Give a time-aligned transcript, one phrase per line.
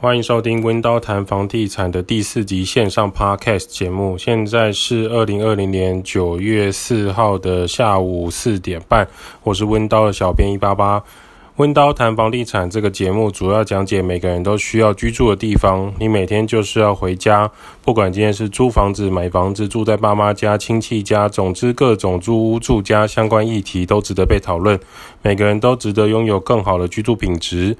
[0.00, 4.16] 欢迎收听温刀谈房地产的第四集线上 Podcast 节目。
[4.16, 9.08] 现在是二零二零年九月四号的下午四点半，
[9.42, 11.02] 我是温刀的小编一八八。
[11.56, 15.92] 温刀谈房地产这个节目主要讲解每个人都需要居住的地方。
[15.98, 17.50] 你每天就是要回家，
[17.82, 24.78] 不管今天是租房子、买房子、住在爸妈家、亲戚家，总之各种租屋住家相关议题都值得被讨论。
[25.22, 27.76] 每个人都值得拥有更好的居住品质。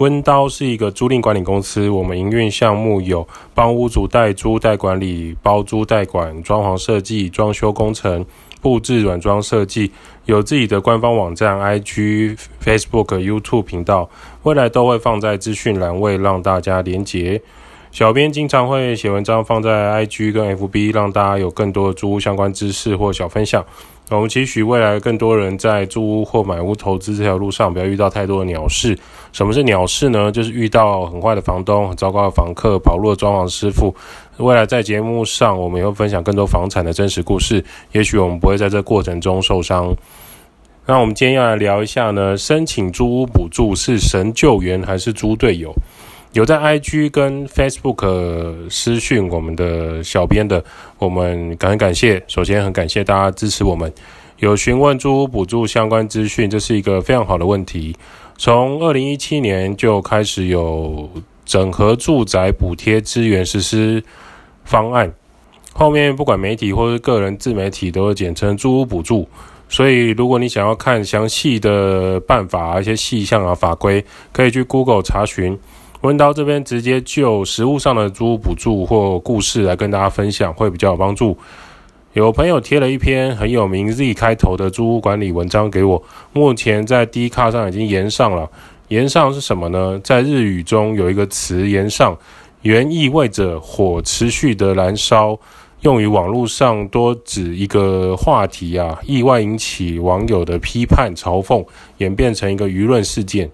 [0.00, 8.24] 温刀是一个租赁管理公司，我们营运项目有帮屋主代租代管理、包租代管、装潢设计、装修工程、
[8.62, 9.92] 布置软装设计，
[10.24, 14.08] 有自己的官方网站、IG、Facebook、YouTube 频道，
[14.44, 17.42] 未来都会放在资讯栏位让大家连结。
[17.92, 19.70] 小编经常会写文章放在
[20.06, 23.62] IG 跟 FB，让大家有更多的租屋相关知识或小分享。
[24.08, 28.98] 我们期许未来更多人在租屋或买屋投资这条路上，不要遇到太多的鸟事。
[29.32, 30.30] 什么是鸟事呢？
[30.30, 33.94] 就是遇到很坏的房东、很糟糕的房客、跑路的装潢师傅。
[34.38, 37.64] 未来在节目上，我们也会分享更多房产的真实故事。
[37.92, 39.94] 也许我们不会在这过程中受伤。
[40.86, 45.72] 那我们今天要来聊一下呢，申请租屋补助是神救援还是猪队友？
[46.32, 50.64] 有在 IG 跟 Facebook 私讯我们的小编的，
[50.98, 52.22] 我们感恩感谢。
[52.26, 53.92] 首先很感谢大家支持我们。
[54.38, 57.94] 有询问租屋补助相关资讯，这是一个非常好的问题。
[58.42, 61.10] 从二零一七年就开始有
[61.44, 64.02] 整合住宅补贴资源实施
[64.64, 65.12] 方案，
[65.74, 69.28] 后面不管媒体或是个人自媒体都会简称租屋补助。
[69.68, 75.58] 所以如果你想要看详细的办法、一些细项啊法规，可以去 Google 查询。
[76.00, 81.36] 温刀这边直接就实务上的租屋补助或故事来跟大家分享，会比较有帮助。
[82.12, 88.50] 有朋友贴了一篇很有名 Z 开头的租屋管理文章给我，目前在 Dcard 上已经延上了。
[88.88, 90.00] 延上是什么呢？
[90.02, 92.18] 在日语中有一个词“延上”，
[92.62, 95.38] 原意味着火持续的燃烧，
[95.82, 101.64] 用于网络上多指一个话题啊，意外引起网友的批判嘲讽，
[101.98, 103.48] 演变成一个舆论事件。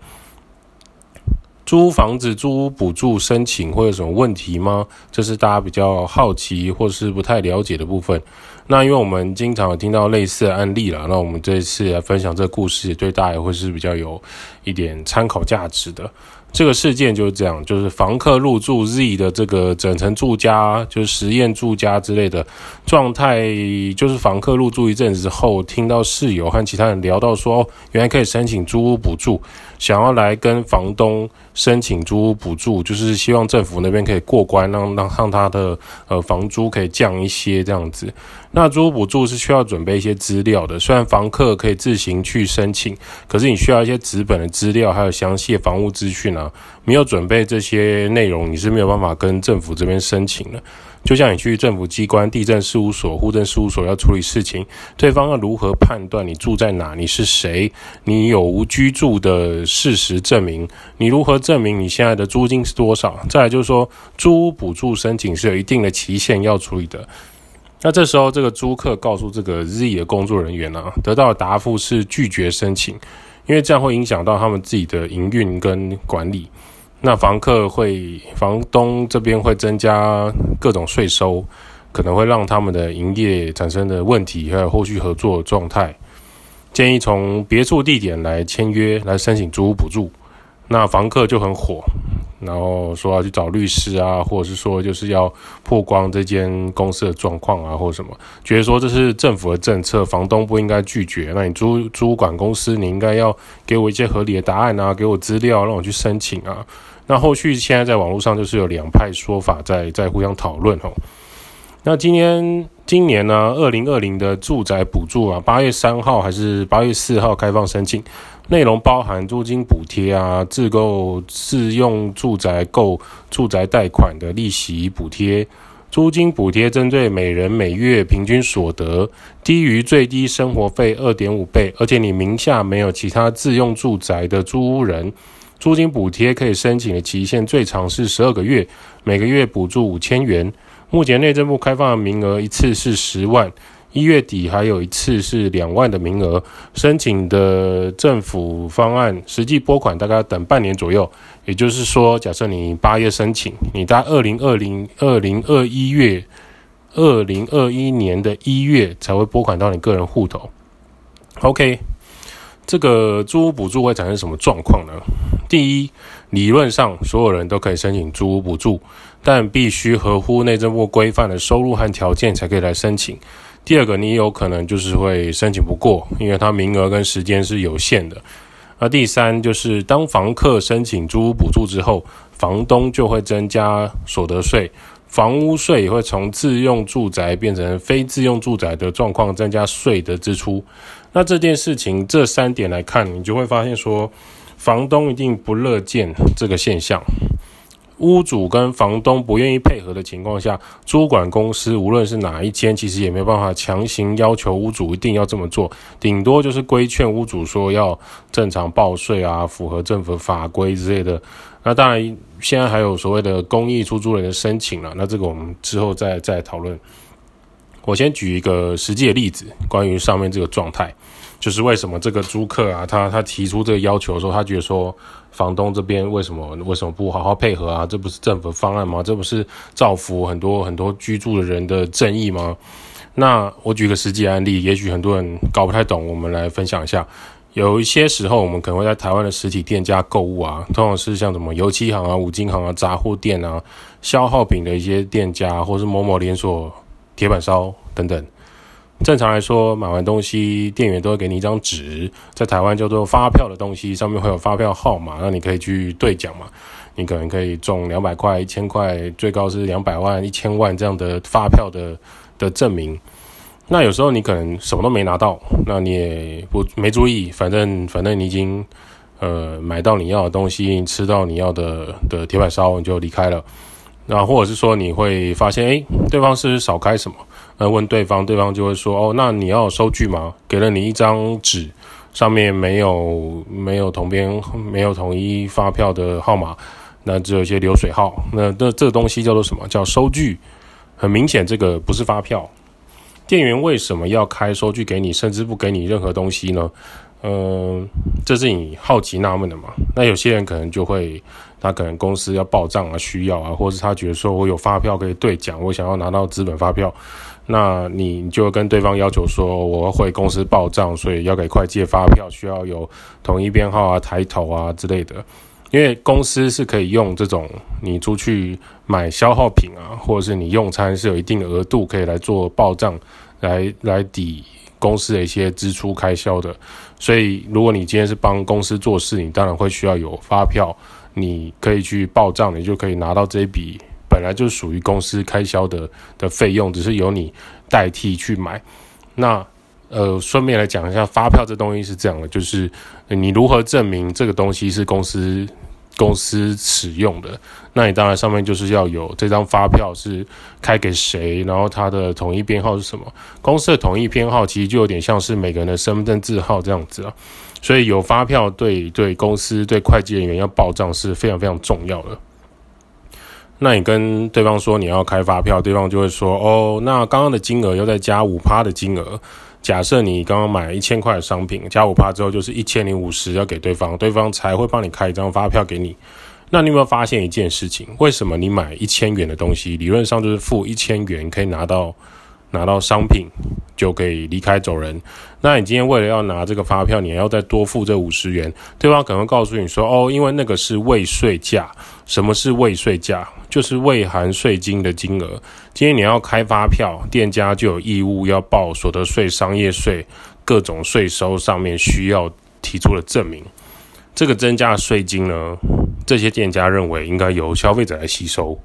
[1.66, 4.86] 租房子、租屋补助申请会有什么问题吗？
[5.10, 8.22] 这是大家比较好奇或是不太了解的部分。
[8.68, 14.20] 那因为我们经常听到类似的案例了，那我们这一次来分享这个故事，对大家也会是比较有
[14.62, 16.08] 一点参考价值的。
[16.52, 22.46] 这个事件就是这样，就是房客入住 Z 的这个整层住家，就是实验住家之类的
[22.86, 23.44] 状态，
[23.94, 29.42] 就是房客入住一阵子后，听到室友和其他人聊到说，哦，原来可以申请租屋补助，
[29.78, 35.78] 想要来跟房东申请租屋补助，就是希望政府那边可以过关，让让让他的
[36.08, 38.12] 呃房租可以降一些这样子。
[38.52, 42.96] 那租屋补助是需要准备一些资料的，虽然房客可以自行去申请，
[43.28, 46.50] 可是你需要一些纸本的资料，还有详细的房屋资讯啊。
[46.84, 50.62] 没有准备这些内容，你是没有办法跟政府这边申请的。
[51.06, 56.96] 就像你去政府机关、地震事务所、户政事务所要处理事情，对方要如何判断你住在哪？
[56.96, 57.70] 你是谁？
[58.02, 60.66] 你有无居住的事实证明？
[60.98, 63.16] 你如何证明你现在的租金是多少？
[63.28, 67.08] 再来就是说，租屋补助申请是有一定的期限要处理的。
[67.82, 72.96] 那这时候，这个租客告诉这个 Z 的工作人员呢、得到的答复是拒绝申请，
[73.46, 76.48] 因为这样会影响到他们自己的营运跟管理。
[77.06, 80.28] 那房客会，房东这边会增加
[80.58, 81.44] 各种税收，
[81.92, 85.94] 可能会让他们的营业产生的问题，还有后续合作状态。
[86.72, 90.10] 建议从别处地点来签约，来申请租屋补助。
[90.66, 91.84] 那房客就很火。
[92.40, 95.32] 然后说要去找律师啊，或者是说就是要
[95.64, 98.10] 曝光这间公司的状况啊，或者什么，
[98.42, 101.32] 觉得说这是政府的政策，房东不应该拒绝。
[101.34, 103.34] 那你租租管公司，你应该要
[103.64, 106.66] 给我一些合理的答案啊，给我资料让我去申请啊。
[107.06, 110.92] 那后续现在在网络上就是有两派说法在在互相讨论吼。
[111.84, 118.02] 那今天今年呢，二零二零的住宅补助啊，八月三号还是八月四号开放申请。
[118.48, 125.46] 内容包含租金补贴啊，自购自用住宅购住宅贷款的利息补贴，
[125.90, 129.08] 租金补贴针对每人每月平均所得
[129.42, 135.12] 低于最低生活费二点五倍，而且你名下没有其他自用住宅的租屋人，
[135.58, 138.66] 租金补贴可以申请的期限最长是十二个月，
[139.04, 140.52] 每个月补助五千元。
[140.90, 143.52] 目前内政部开放的名额一次是十万。
[143.92, 146.42] 一月底还有一次是两万的名额，
[146.74, 151.10] 申请的政府方案实际拨款大概要等半年左右。
[151.46, 156.22] 也就是说，假设你八月申请，你在二零二零二零二一月
[156.94, 160.50] 二零二一年的一月才会拨款到你个人户头。
[161.40, 161.78] OK，
[162.66, 164.92] 这个租屋补助会产生什么状况呢？
[165.48, 165.90] 第一，
[166.30, 168.80] 理论上所有人都可以申请租屋补助，
[169.22, 173.18] 但必须合乎内政部规范的收入和条件才可以来申请。
[173.64, 178.16] 第二个，你有可能就是会申请不过，因为它名额跟时间是有限的。
[178.78, 184.70] 那第三就是，当房客申请租屋补助之后，房东就会增加所得税，
[185.08, 190.62] 房屋税也会从自用住宅变成非自用住宅的状况增加税的支出。
[191.12, 194.12] 那这件事情这三点来看，你就会发现说，
[194.56, 197.02] 房东一定不乐见这个现象。
[197.98, 207.98] 屋主跟房东不愿意配合的情况下，租管公司无论是哪一间，其实也没办法强行要求屋主一定要这么做，顶多就是规劝屋主说要
[208.30, 211.22] 正常报税啊，符合政府法规之类的。
[211.62, 216.78] 那当然，现在还有所谓的公益出租人的申请了，那这个我们之后再再讨论。
[217.86, 220.94] 我先举一个实际的例子，关于上面这个状态，
[221.38, 224.94] 就是为什么这个租客啊，他他提出这个要求的时候，他觉得说
[225.30, 227.86] 房东这边为什么为什么不好好配合啊？
[227.86, 229.02] 这不是政府方案吗？
[229.02, 232.56] 这不是造福很多很多居住的人的正义吗？
[233.14, 237.06] 那我举个实际案例，也许很多人搞不太懂，我们来分享一下。
[237.52, 243.62] 有一些时候，我们可能会在台湾的实体店家购物啊，通常是像什么油漆行啊、五金行啊、杂货店啊、
[244.02, 246.72] 消耗品的一些店家，或是某某连锁。
[247.16, 248.26] 铁板烧等等，
[249.04, 256.46] 正常来说，买完东西，店员都会给你一张纸，在台湾叫做发票的东西，上面会有发票号码，那你可以去兑奖嘛。
[256.98, 261.94] 你可能可以中两百块、一千块，最高是两百万、一千万这样的发票的
[262.38, 262.98] 的证明。
[263.68, 268.64] 那有时候你可能什么都没拿到，那你也不没注意，反正反正你已经
[269.20, 273.44] 呃买到你要的东西，吃到你要的的铁板烧，你就离开了。
[274.06, 277.16] 那或者是说你会发现，诶，对方是少开什么？
[277.58, 280.34] 那问对方，对方就会说，哦，那你要收据吗？
[280.46, 281.68] 给了你一张纸，
[282.12, 286.56] 上面没有没有统编，没有统一发票的号码，
[287.02, 288.22] 那只有一些流水号。
[288.32, 289.66] 那这这东西叫做什么？
[289.68, 290.38] 叫收据。
[290.98, 292.48] 很明显，这个不是发票。
[293.26, 296.70] 店员为什么要开收据给你，甚至不给你任何东西呢？
[297.22, 297.88] 嗯，
[298.24, 299.64] 这是你好奇纳闷的嘛？
[299.96, 301.20] 那有些人可能就会，
[301.58, 306.94] 他可能公司要报账啊，需要啊，或是他觉得说我有发票可以兑奖，我想要拿到资本发票，
[307.46, 312.88] 那你就跟对方要求说，我会公司报账，所以要给会计发票，需要有
[313.22, 315.16] 统一编号啊、抬头啊之类的。
[315.70, 317.48] 因为公司是可以用这种
[317.80, 323.00] 你出去买消耗品啊，或者是你用餐是有一定的额度可以来做报账，
[323.40, 324.44] 来来抵。
[324.78, 326.54] 公司的一些支出开销的，
[326.98, 330.76] 所以如果你今天是帮公司做事，你当然会需要有发票，
[331.14, 333.78] 你可以去报账，你就可以拿到这一笔
[334.08, 337.32] 本来就属于公司开销的的费用，只是由你
[337.68, 338.60] 代替去买。
[339.14, 339.46] 那
[339.88, 342.70] 呃，顺便来讲一下，发票这东西是这样的，就是
[343.08, 345.46] 你如何证明这个东西是公司。
[345.96, 347.40] 公司使用的，
[347.72, 350.26] 那你当然上面就是要有这张发票是
[350.60, 353.04] 开给谁，然后它的统一编号是什么？
[353.40, 357.12] 公司的统一编号其实就有点像是每个人的身份证字号这样子啊，
[357.62, 362.18] 所以有发票对对公司对会计人员要报账是非常非常重要的。
[363.58, 369.18] 那你跟对方说你要开发票，对方就会说哦，那刚刚的金额要再加五趴的金额。
[369.66, 375.96] 假设你刚刚买一千块的商品，加五趴之后就是一千零五十要给对方，对方才会帮你开一张发票给你。
[376.50, 377.84] 那你有没有发现一件事情？
[377.98, 381.92] 为什么你买一千元的东西，理论上就是付一千元可以拿到
[382.56, 383.26] 拿到商品，
[383.76, 385.00] 就可以离开走人？
[385.40, 391.70] 那你今天为了要拿这个发票，你还要再多付这五十元，对方可能会告诉你说：“哦，因为那个是未税价。”
[392.06, 393.28] 什么是未税价？
[393.50, 395.40] 就是未含税金的金额。
[395.74, 400.06] 今天你要开发票，店家就有义务要报所得税、商业税、
[400.44, 402.30] 各种税收上面需要
[402.62, 403.44] 提出的证明。
[404.14, 405.56] 这个增加的税金呢，
[406.06, 408.58] 这些店家认为应该由消费者来吸收。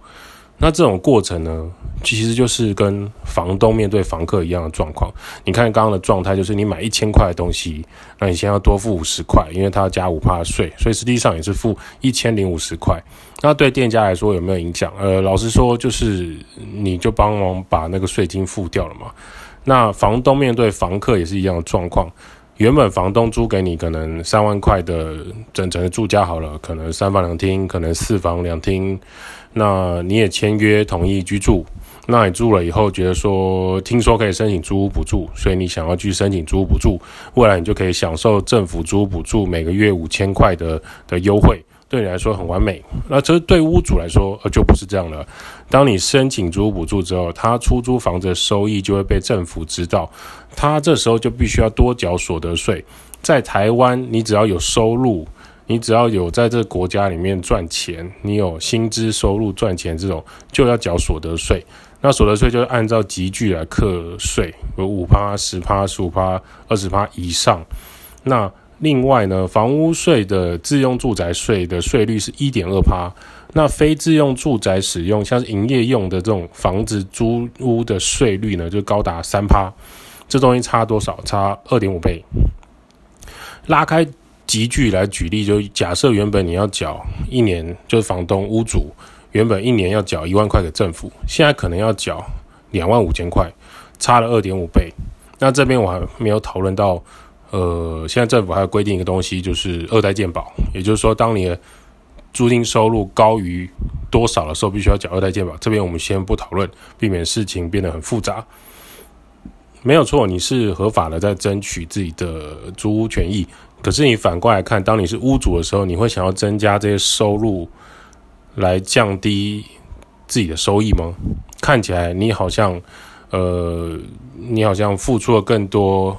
[0.62, 1.68] 那这种过程呢，
[2.04, 5.12] 其实就是跟房东面对房客一样的状况。
[5.44, 7.84] 你看刚刚的状态，就是你买一千块的东西，
[8.20, 13.02] 那你先要多付五十块，因为他要加五趴税，所以实际上也是付一千零五十块。
[13.42, 14.94] 那对店家来说有没有影响？
[15.00, 16.38] 呃，老实说，就是
[16.72, 19.12] 你就帮忙把那个税金付掉了嘛。
[19.64, 22.08] 那房东面对房客也是一样的状况。
[22.62, 25.18] 原本房东租给你可能三万块的
[25.52, 29.00] 整层的住家好了，可能三房两厅，可能四房两厅，
[29.54, 31.66] 那你也签约同意居住，
[32.06, 37.02] 那你住了以后觉得说，听说可以申请租屋补助，所以你想要去申请租屋补助，
[37.34, 41.60] 未来你就可以享受政府租屋补助每个月五千块的的优惠。
[41.92, 45.28] 对你来说很完美，那这对屋主来说呃就不是这样了。
[45.70, 50.10] 当你申请租屋补助之后，他出租房子的收益就会被政府知道，
[50.56, 52.84] 他这时候就必须要多缴所得税。
[53.22, 55.28] 在台湾，你只要有收入，
[55.68, 61.62] 你只要有在这个国家里面赚钱，你有薪资收入赚钱这种，就要缴所得税。
[62.00, 67.62] 那所得税就是按照集聚来课税，有五趴、十趴、十五趴、二十趴以上。
[68.24, 68.50] 那
[68.82, 73.10] 另外呢，房屋税的自用住宅税的税率是一点二趴。
[73.54, 79.72] 那非自用住宅使用，像是营业用的这种房子租屋的税率呢，就高达三趴。
[80.28, 81.20] 这东西差多少？
[81.26, 82.24] 差二点五倍。
[83.68, 84.08] 拉开
[84.48, 88.90] 级距来举例，就假设原本你要缴一年，就是房东屋主
[89.34, 92.26] 原本一年要缴一万块给政府，现在可能要缴
[92.72, 93.52] 两万五千块，
[94.00, 94.92] 差了二点五倍。
[95.40, 97.04] 那这边我还没有讨论到，
[97.52, 101.60] 呃，现在政府还规定一个东西，就是二代健保，也就是说，当你的
[102.34, 103.70] 租金收入高于
[104.10, 105.56] 多少的时候，必须要缴二代健保。
[105.58, 108.46] 这边我们先不讨论，避免事情变得很复杂。
[109.84, 113.46] 没有错，你是合法的在争取自己的租屋权益。
[113.82, 117.68] 可是你反过来看，当你是屋主的时候，你会想要增加这些收入
[118.56, 119.66] 来降低
[120.28, 121.14] 自己的收益吗？
[121.60, 122.80] 看起来你好像，
[123.32, 123.98] 呃，
[124.38, 126.16] 你好像付出了更多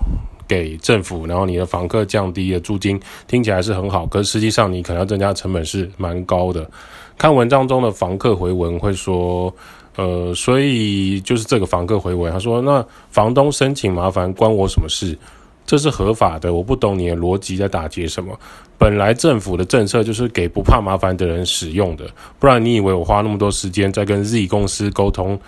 [0.52, 4.04] 给政府，然后你的房客降低了租金，听起来是很好。
[4.06, 6.68] 可是实际上你可能要增加成本是蛮高的。
[7.16, 9.54] 看文章中的房客回文会说。
[9.94, 15.14] 呃，所以就是这个房客回文，他说：“那房东申请麻烦关我什么事？
[15.66, 18.34] 这是合法的，我不懂你的逻辑在打劫什么。
[18.78, 22.06] 本来政府的政策就是给不怕麻烦的人使用的，
[22.38, 25.38] 不然你以为我花那么多时间在跟 Z 公司沟通？”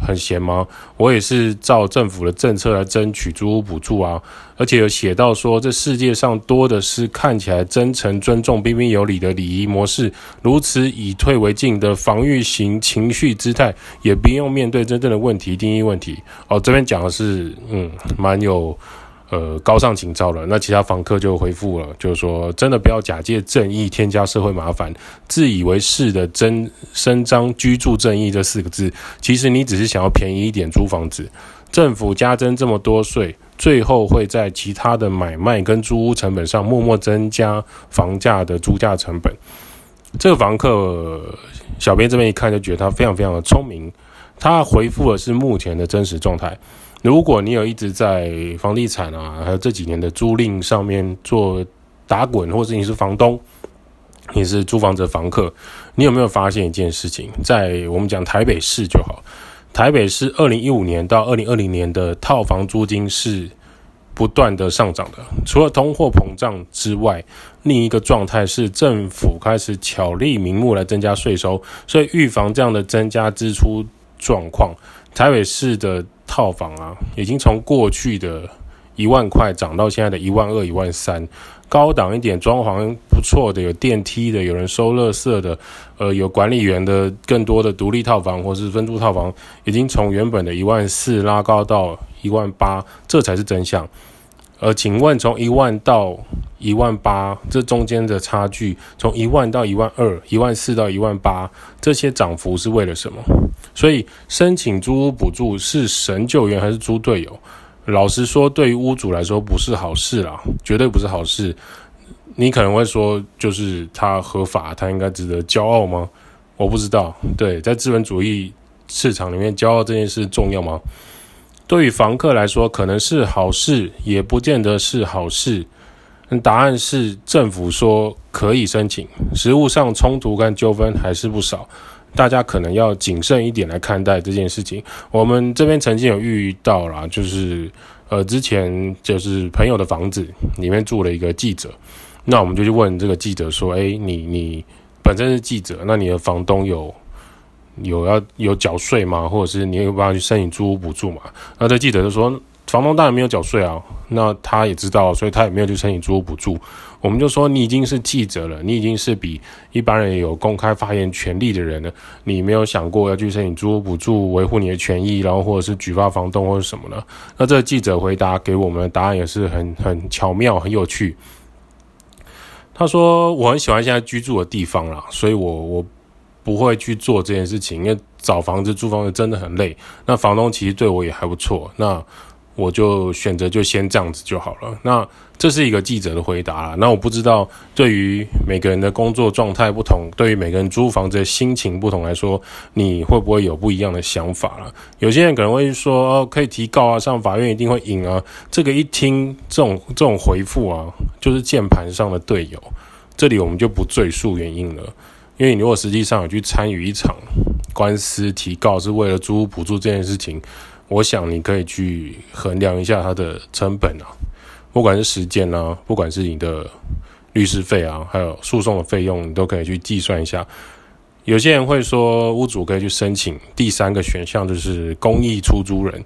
[0.00, 0.66] 很闲吗？
[0.96, 4.20] 我也是照政府的政策来争取租屋补助啊，
[4.56, 16.18] 而且有写到说，这世界上多的是看起来真诚、尊重、彬彬有礼的礼仪模式，如此以退为进的防御型情绪姿态，也不用面对真正的问题、定义问题。
[16.48, 18.78] 哦，这边讲的是，嗯，蛮有。
[19.30, 20.44] 呃，高尚情操了。
[20.46, 24.92] 那其他房客就回复了，就是说，真的不要假借正义添加社会麻烦，
[25.28, 31.30] 自以为是的真声张居住正义这四个字，其实你只是想要便宜一点租房子。
[31.70, 39.32] 政府加征这么多税，最后会在其他的买卖跟租屋成本上默默增加房价的租价成本。
[40.18, 41.20] 这个房客，
[41.78, 43.92] 小编这边一看就觉得他非常非常的聪明，
[44.40, 46.58] 他回复的是目前的真实状态。
[47.02, 51.64] 如果你有一直在房地产啊，还有这几年的租赁上面做
[52.06, 53.38] 打滚，或者你是房东，
[54.34, 55.52] 你是租房子的房客，
[55.94, 57.30] 你有没有发现一件事情？
[57.44, 59.22] 在我们讲台北市就好，
[59.72, 63.48] 台北市二零一五年到二零二零年的套房租金是
[64.12, 67.24] 不断的上涨的，除了通货膨胀之外，
[67.62, 73.82] 另一个状态是政府开始巧立名目来增加税收，所以预防这样的增加支出
[74.20, 74.72] 状况，
[75.12, 76.04] 台北市的。
[76.32, 78.48] 套房啊，已经从过去的
[78.94, 81.26] 一万块涨到现在的一万二、一万三，
[81.68, 85.58] 高档一点、装潢不错的、有电梯的、有人收垃圾的、
[85.98, 89.34] 呃，有管理员的，更多的独立套房或是分租套房，
[89.64, 93.88] 已经从原本的一万四拉高到一万八，这才是真相。
[94.60, 96.16] 呃，请问从一万到
[96.58, 101.50] 一万八，这中间的差距，从一万到一万二、一万四到一万八，
[101.80, 103.20] 这些涨幅是为了什么？
[103.74, 107.38] 所以申请租屋补助是神救援还是猪队友？
[107.86, 111.56] 老实说，对于屋主来说不是好事啦，绝对不是好事。
[112.36, 116.08] 你可能会说，就是他合法，他应该值得骄傲吗？
[116.56, 117.14] 我不知道。
[117.36, 118.52] 对，在资本主义
[118.86, 120.80] 市场里面，骄傲这件事重要吗？
[121.66, 125.66] 对于房客来说，可能是好事，也不见得是好事。
[126.42, 131.68] 答案是政府说可以申请，实务上冲突跟纠纷还是不少，
[132.14, 134.82] 大家可能要谨慎一点来看待这件事情。
[135.10, 137.70] 我们这边曾经有遇到啦，就是
[138.08, 140.26] 呃，之前就是朋友的房子
[140.56, 141.70] 里面住了一个记者，
[142.24, 144.64] 那我们就去问这个记者说：“诶，你你
[145.02, 146.94] 本身是记者，那你的房东有？”
[147.82, 149.26] 有要有缴税吗？
[149.26, 151.22] 或者是你有办法去申请租屋补助吗？
[151.56, 152.38] 那这记者就说，
[152.70, 153.82] 房东当然没有缴税啊。
[154.12, 156.58] 那他也知道，所以他也没有去申请租屋补助。
[157.00, 161.92] 我们就说，你已经是记者了，你已经是比一般人有公开发言权利的人了。
[162.24, 167.02] 你没有想过要去申请租屋补助，维护你的权益，然后或者是举报房东或者什么呢？
[167.36, 171.16] 那这个记者回答给我们的答案也是很很巧妙、很有趣。
[172.74, 175.86] 他说：“我很喜欢现在居住的地方啦，所以我我。”
[176.42, 179.76] 不会去做这件事情，因为找房子、租房子真的很累。
[180.06, 182.02] 那房东其实对我也还不错，那
[182.60, 184.78] 我就选择就先这样子就好了。
[184.82, 185.06] 那
[185.38, 186.76] 这是一个记者的回答。
[186.78, 192.40] 那我不知道对于每个人的工作状态不同，对于每个人租房子的心情不同来说，
[192.74, 194.74] 你会不会有不一样的想法了？
[194.98, 198.22] 有些人可能会说，哦，可以提告啊，上法院一定会赢啊。
[198.50, 202.62] 这个一听这种这种回复啊，就是键盘上的队友。
[203.16, 204.82] 这里我们就不赘述原因了，
[205.38, 207.14] 因为你如果实际上有去参与一场
[207.72, 210.40] 官司提告是为了租屋补助这件事情，
[210.90, 214.10] 我想你可以去衡量一下它的成本啊，
[214.72, 216.68] 不管是时间啊，不管是你的
[217.32, 220.44] 律师费啊，还有诉讼的费用，你都可以去计算一下。
[221.24, 226.04] 有些人会说，屋主可以去申请第三个选项，就是公益出租人。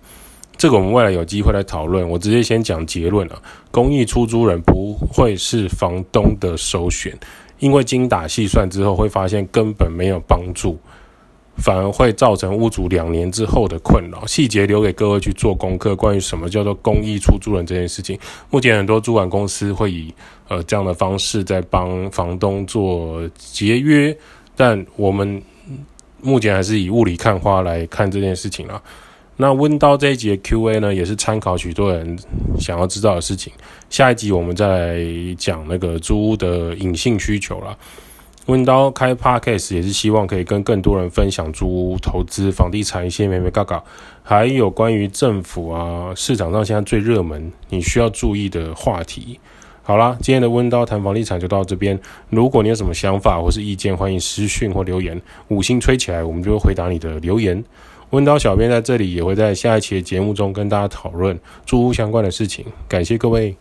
[0.59, 2.07] 这个我们未来有机会来讨论。
[2.07, 7.17] 我直接先讲结论啊，公益出租人不会是房东的首选，
[7.59, 10.79] 因为精打细算之后会发现根本没有帮助，
[11.57, 14.27] 反而会造成屋主两年之后的困扰。
[14.27, 15.95] 细节留给各位去做功课。
[15.97, 18.19] 关于什么叫做公益出租人这件事情，
[18.51, 20.13] 目前很多租管公司会以
[20.49, 24.17] 呃这样的方式在帮房东做节约。
[24.57, 25.43] 但我们
[26.21, 28.83] 目前还是以雾里看花来看这件事情啊。
[29.37, 32.17] 那温叨这一节 Q&A 呢，也是参考许多人
[32.59, 33.53] 想要知道的事情。
[33.91, 35.05] 下一集我们再来
[35.37, 37.77] 讲那个租屋的隐性需求啦。
[38.47, 43.83] 温刀开 Podcast 也是希望可以跟更多人分享租屋投资、房地产一些眉眉嘎嘎，
[44.23, 49.41] 还有关于政府啊市场上现在最热门你需要注意的话题。
[49.83, 51.99] 好啦，今天的温刀谈房地产就到这边。
[52.29, 57.65] 如果你有什么想法或是意见，欢迎私讯或留言，五星吹起来，我们就会回答你的留言。
[58.11, 62.65] 温刀小编在这里也会在下一期的节目中跟大家讨论租屋相关的事情。
[62.87, 63.57] 感谢各位。